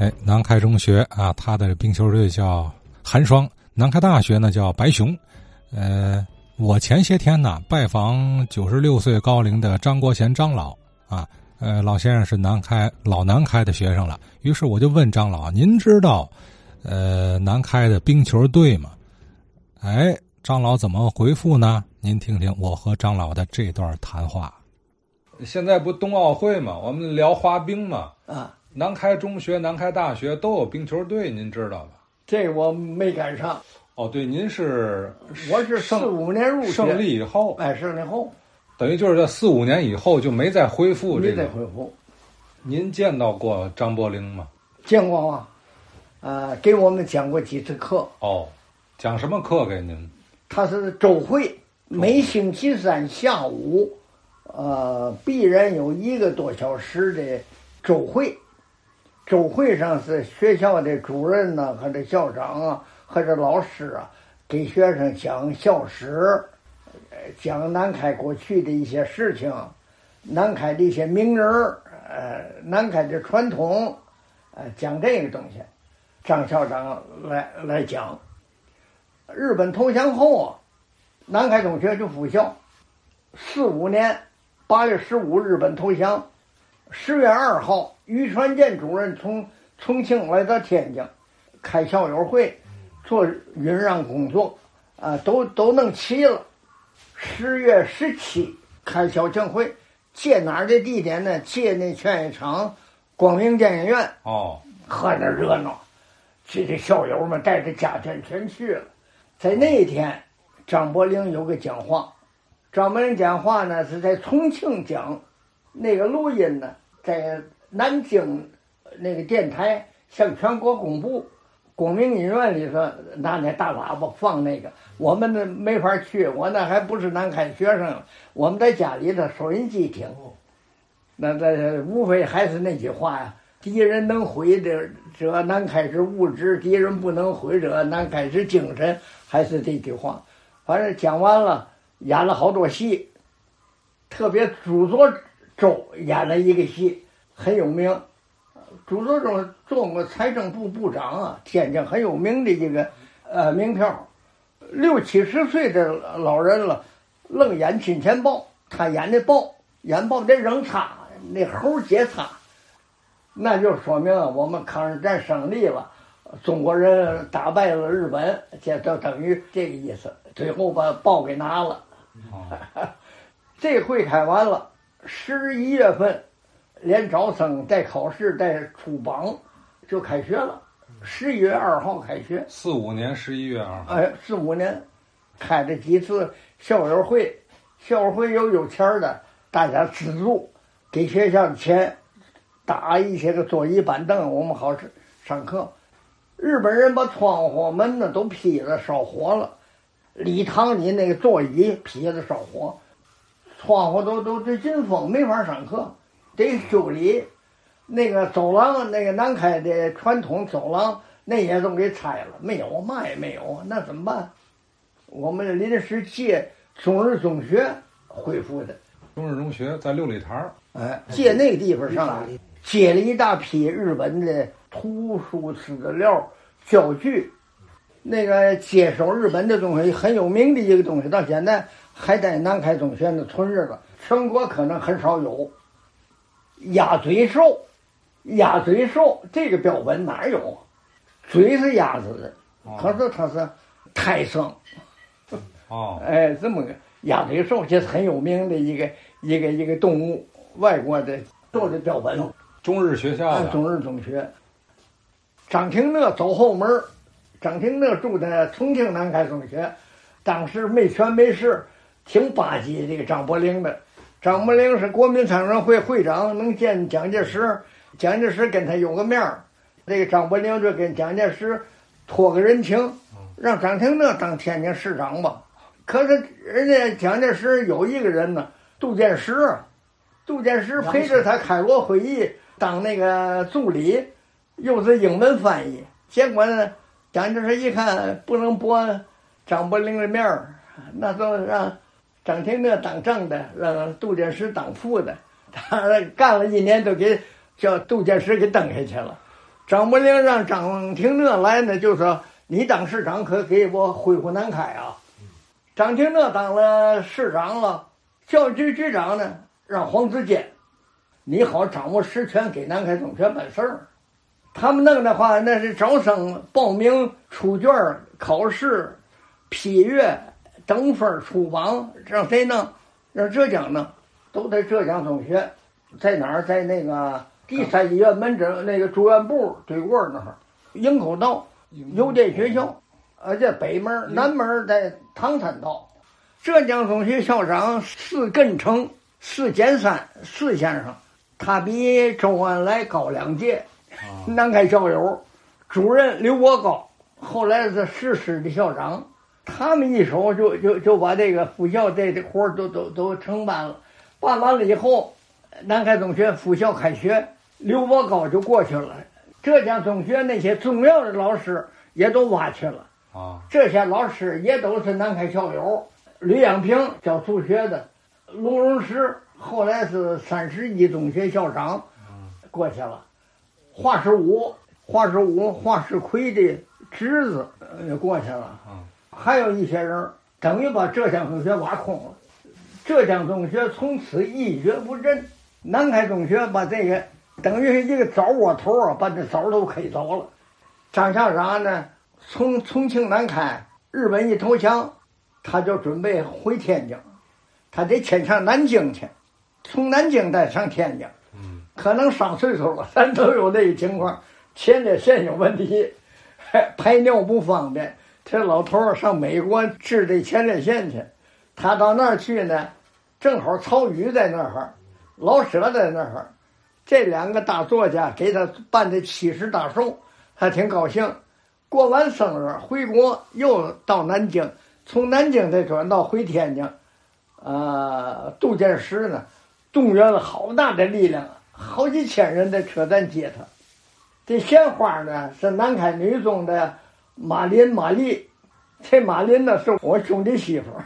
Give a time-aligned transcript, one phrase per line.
[0.00, 2.72] 哎，南开中学啊，他的冰球队叫
[3.04, 5.14] 寒霜；南开大学呢叫白熊。
[5.72, 6.26] 呃，
[6.56, 10.74] 我前些天呢拜访九十六岁高龄的张国贤张老
[11.06, 11.28] 啊，
[11.58, 14.18] 呃，老先生是南开老南开的学生了。
[14.40, 16.26] 于是我就问张老：“您知道
[16.82, 18.92] 呃南开的冰球队吗？”
[19.82, 21.84] 哎，张老怎么回复呢？
[22.00, 24.54] 您听听我和张老的这段谈话。
[25.44, 28.12] 现在不冬奥会嘛，我们聊滑冰嘛。
[28.26, 31.90] 啊，南开中学、南开大学都有冰球队，您知道吧？
[32.26, 33.60] 这我没赶上。
[33.96, 35.12] 哦，对，您是
[35.50, 38.32] 我是四五年入学，胜利以后，哎，胜利后，
[38.78, 41.50] 等于就是在四五年以后就没再恢复这没再个。
[41.50, 41.92] 恢复。
[42.62, 44.46] 您见到过张伯苓吗？
[44.84, 45.48] 见过啊，
[46.20, 48.08] 啊，给我们讲过几次课。
[48.20, 48.46] 哦，
[48.96, 50.08] 讲什么课给您？
[50.48, 51.58] 他是周会，
[51.88, 53.90] 每星期三下午，
[54.44, 57.40] 呃，必然有一个多小时的
[57.82, 58.34] 周会。
[59.30, 64.10] 周会上是学校的主任呐、或者校长啊，或者老师啊，
[64.48, 66.42] 给学生讲校史，
[67.40, 69.54] 讲南开过去的一些事情，
[70.24, 71.46] 南开的一些名人，
[72.08, 73.96] 呃，南开的传统，
[74.52, 75.60] 呃，讲这个东西。
[76.24, 78.18] 张校长来来讲。
[79.32, 80.58] 日本投降后啊，
[81.26, 82.56] 南开中学就复校。
[83.36, 84.18] 四五年
[84.66, 86.26] 八月十五，日本投降。
[86.92, 89.46] 十月二号，于传健主任从
[89.78, 91.04] 重庆来到天津，
[91.62, 92.58] 开校友会，
[93.04, 94.58] 做酝酿工作，
[95.00, 96.42] 啊，都都弄齐了。
[97.14, 99.74] 十月十七开校庆会，
[100.12, 101.38] 借哪儿的地点呢？
[101.40, 102.74] 借那劝业场
[103.16, 104.10] 光明电影院。
[104.24, 105.80] 哦，喝，那热闹，
[106.46, 108.82] 这些校友们带着家眷全去了。
[109.38, 110.22] 在那一天，
[110.66, 112.12] 张伯苓有个讲话，
[112.72, 115.20] 张伯苓讲话呢是在重庆讲，
[115.72, 118.50] 那个录音呢在南京
[118.98, 121.26] 那个电台向全国公布。
[121.76, 122.74] 光明影院里头
[123.16, 128.02] 拿那大喇叭放那个，我们那没法去，我那还不是南开学生，
[128.34, 130.06] 我们在家里头收音机听。
[131.16, 140.22] 那那无非还是那句话呀，敌人能毁这这南开是物质，敌人不能毁者南开是精神，还是这句话。
[140.66, 141.66] 反正讲完了，
[142.00, 143.10] 演了好多戏，
[144.10, 145.10] 特别朱作
[145.60, 147.04] 周演了一个戏
[147.34, 148.00] 很有名。
[148.86, 152.88] 朱德中做过财政部部长啊，天津很有名的一个
[153.28, 154.08] 呃名票，
[154.70, 156.82] 六七十岁的老人了，
[157.28, 160.92] 愣演金钱豹，他演的豹，演豹得扔叉，
[161.32, 162.30] 那猴接叉，
[163.34, 165.90] 那就说明啊我们抗日战胜利了，
[166.42, 170.10] 中国人打败了日本，这就等于这个意思。
[170.34, 171.84] 最后把豹给拿了。
[172.32, 172.46] 哦，
[173.60, 174.69] 这会开完了，
[175.06, 176.22] 十一月份，
[176.80, 179.36] 连招生带考试带出榜，
[179.88, 180.60] 就开学了。
[181.02, 183.94] 十一月二号开学，四五年十一月二号。
[183.94, 184.82] 哎，四五年，
[185.38, 187.34] 开了几次校友会，
[187.78, 190.52] 校友会有有钱的，大家资助，
[190.90, 191.96] 给学校的钱，
[192.66, 194.88] 打一些个桌椅板凳，我们好上
[195.24, 195.72] 上课。
[196.36, 199.56] 日本人把窗户门呢都劈了，烧火了，
[200.14, 202.78] 礼堂里那个座椅劈了烧火，
[203.62, 205.94] 窗户都都都进风，没法上课，
[206.34, 207.22] 得修理。
[207.92, 214.30] 那个走廊，那个南开的传统走廊，那也都给拆了，没有嘛也没有，那怎么办？
[215.06, 217.68] 我们临时借中日中学
[218.06, 218.76] 恢复的，
[219.16, 222.22] 中日中学在六里台儿哎，借那个地方上
[222.62, 226.30] 接了一大批日本的图书资料、
[226.64, 227.28] 教具，
[228.04, 231.66] 那个接收日本的东西很有名的一个东西，到现在
[232.00, 233.78] 还在南开中学那存着了，
[234.08, 235.50] 全国可能很少有。
[236.72, 237.60] 鸭嘴兽，
[238.24, 240.56] 鸭嘴兽这个标本哪有啊？
[241.28, 242.32] 嘴是鸭子的，
[242.78, 243.48] 可是它是
[243.94, 244.52] 胎生，
[245.68, 248.90] 哦，哎，这么个鸭嘴兽，这是很有名的一个
[249.20, 251.18] 一个一个动物，外国的
[251.52, 252.18] 做的标本。
[252.62, 253.46] 中日学校。
[253.46, 254.30] 中日中学。
[255.48, 256.68] 张廷乐走后门
[257.40, 259.72] 张廷乐住在重庆南开中学，
[260.22, 261.64] 当时没权没势，
[262.04, 263.78] 挺巴结这个张伯苓的。
[264.20, 267.58] 张伯苓是国民参政会会长，能见蒋介石，
[267.98, 269.42] 蒋介石跟他有个面儿，
[269.86, 271.60] 这个张伯苓就跟蒋介石
[272.06, 272.92] 托个人情，
[273.36, 275.42] 让张廷乐当天津市长吧。
[275.86, 278.46] 可是人家蒋介石有一个人呢，
[278.78, 279.66] 杜建时啊，
[280.26, 284.04] 杜建时陪着他开罗会议，当那个助理，
[284.56, 285.82] 又是英文翻译。
[286.08, 286.70] 结果呢，
[287.10, 289.00] 蒋介石一看不能驳
[289.46, 290.54] 张伯苓的面儿，
[290.92, 291.76] 那就让
[292.30, 295.16] 张廷乐当正的，让杜建时当副的。
[295.50, 297.20] 他 干了一年，就给
[297.56, 299.18] 叫杜建时给蹬下去了。
[299.66, 304.96] 张伯苓让张廷乐来呢，就说你当市长可给我恢复南开啊。
[305.74, 307.84] 张廷乐当了市长了，
[308.28, 309.36] 教育局局长呢
[309.66, 310.48] 让黄子坚，
[311.24, 313.88] 你好掌握实权，给南开中学办事儿。
[314.54, 317.72] 他们弄的话，那是招生、报名、出卷、
[318.18, 318.96] 考试、
[319.48, 320.16] 批阅、
[320.70, 322.64] 登分、出榜，让谁弄？
[323.12, 323.84] 让浙江弄，
[324.30, 325.50] 都在浙江中学，
[325.98, 326.44] 在哪儿？
[326.44, 330.36] 在那个第三医院门诊那个住院部对过那儿，
[330.74, 331.44] 营口道
[331.96, 332.80] 邮电学校，
[333.20, 335.88] 而且北门、南门在唐山道。
[336.40, 338.88] 浙江中学校长史根成、
[339.18, 340.94] 史建山、史先生，
[341.36, 343.64] 他比周恩来高两届。
[344.24, 345.20] 南开校友，
[345.68, 346.88] 主任刘国高，
[347.18, 349.04] 后来是市师的校长，
[349.44, 353.76] 他们一手就就就把这个复校这这活都都都承办了。
[354.20, 355.14] 办完了以后，
[355.64, 357.28] 南开中学复校开学，
[357.58, 358.96] 刘伯高就过去了。
[359.42, 362.86] 浙江中学那些重要的老师也都挖去了。
[363.12, 365.88] 啊，这些老师也都是南开校友。
[366.18, 367.88] 吕养平教数学的，
[368.26, 371.82] 龙荣石后来是三十一中学校长，
[372.50, 373.02] 过去了。
[373.72, 374.54] 华世武，
[374.84, 377.48] 华世武，华世奎的侄子
[377.86, 378.60] 也过去了。
[379.10, 382.14] 还有一些人等于把浙江中学挖空了。
[382.84, 385.24] 浙江中学从此一蹶不振。
[385.62, 387.02] 南开中学把这个
[387.42, 390.26] 等于是一个枣窝头啊，把这枣都 K 走了。
[390.90, 391.84] 张校长呢，
[392.26, 394.94] 从重庆南开，日本一投降，
[395.42, 396.96] 他就准备回天津，
[397.70, 399.06] 他得先上南京去，
[399.64, 401.06] 从南京再上天津。
[401.76, 404.22] 可能上岁数了，咱都有这个情况，
[404.54, 405.92] 前列腺有问题，
[406.76, 407.96] 排尿不方便。
[408.30, 411.04] 这老头儿上美国治这前列腺去，
[411.56, 412.68] 他到那儿去呢，
[413.18, 414.72] 正好曹禺在那儿，
[415.16, 416.30] 老舍在那儿，
[416.86, 419.98] 这两个大作家给他办的七十大寿，
[420.36, 421.12] 他挺高兴。
[421.68, 424.48] 过完生日回国，又到南京，
[424.86, 426.68] 从南京再转到回天津，
[427.42, 429.24] 呃，杜建时呢，
[429.72, 431.26] 动员了好大的力量。
[431.50, 433.44] 好几千人在车站接他，
[434.24, 436.78] 这鲜花呢是南开女中的
[437.14, 438.28] 马林马丽，
[438.82, 440.84] 这马林呢是我兄弟媳妇儿，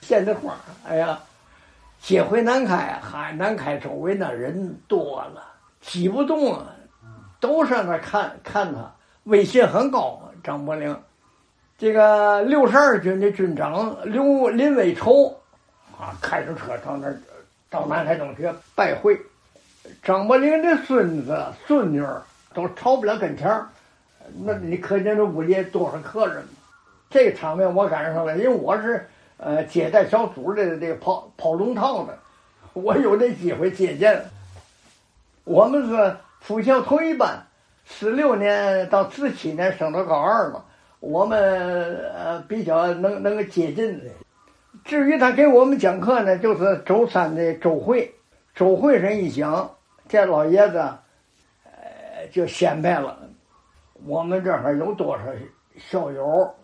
[0.00, 0.56] 献的花，
[0.86, 1.18] 哎呀，
[2.00, 5.42] 接回南开，海，南开周围那人多了，
[5.80, 6.74] 挤不动啊，
[7.40, 8.92] 都上那看看他，
[9.24, 10.22] 威信很高。
[10.44, 10.96] 张伯苓，
[11.76, 15.26] 这个六十二军的军长刘林伟筹，
[15.98, 17.12] 啊，开着车到那，
[17.68, 19.20] 到南开中学拜会。
[20.02, 22.00] 张伯苓的孙子孙女
[22.54, 23.68] 都吵不了跟前儿，
[24.44, 26.42] 那你可见这屋里多少客人？
[27.10, 29.08] 这个场面我赶上了，因为我是
[29.38, 32.18] 呃接待小组的这个跑跑龙套的，
[32.74, 34.22] 我有这机会接见。
[35.44, 37.42] 我们是复校同一班，
[37.86, 40.62] 十六年到十七年升到高二了，
[41.00, 41.40] 我们
[42.14, 44.10] 呃比较能能够接近的。
[44.84, 48.14] 至于他给我们讲课呢，就是周三的周会，
[48.54, 49.70] 周会上一讲。
[50.08, 50.78] 这老爷子，
[51.64, 53.18] 呃，就显摆了。
[54.04, 55.24] 我们这儿有多少
[55.76, 56.54] 校友？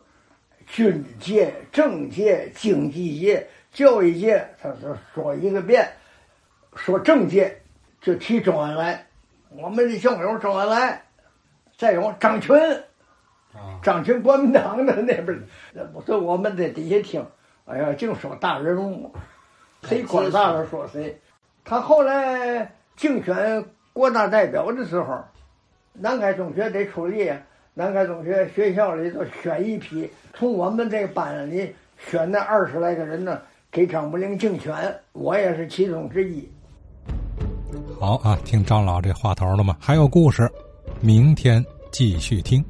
[0.66, 5.86] 军界、政界、经济界、教育界，他是说一个遍。
[6.74, 7.60] 说政界，
[8.00, 9.06] 就提周恩来。
[9.50, 11.04] 我们的校友周恩来，
[11.76, 12.56] 再有张群，
[13.82, 15.38] 张群国民党的那边，
[15.92, 17.26] 不是我们在底下听。
[17.66, 19.14] 哎呀，净说大人物，
[19.82, 21.20] 谁管大了说谁。
[21.64, 22.70] 他后来。
[22.96, 25.24] 竞选国大代表的时候，
[25.94, 27.32] 南开中学得出力。
[27.76, 34.72] 南开中学学校里头选一批，从我们这班里选那二十来个人呢，给张伯苓竞选，
[35.12, 36.48] 我也是其中之一。
[37.98, 39.76] 好啊，听张老这话头了吗？
[39.80, 40.48] 还有故事，
[41.00, 42.64] 明天继续听。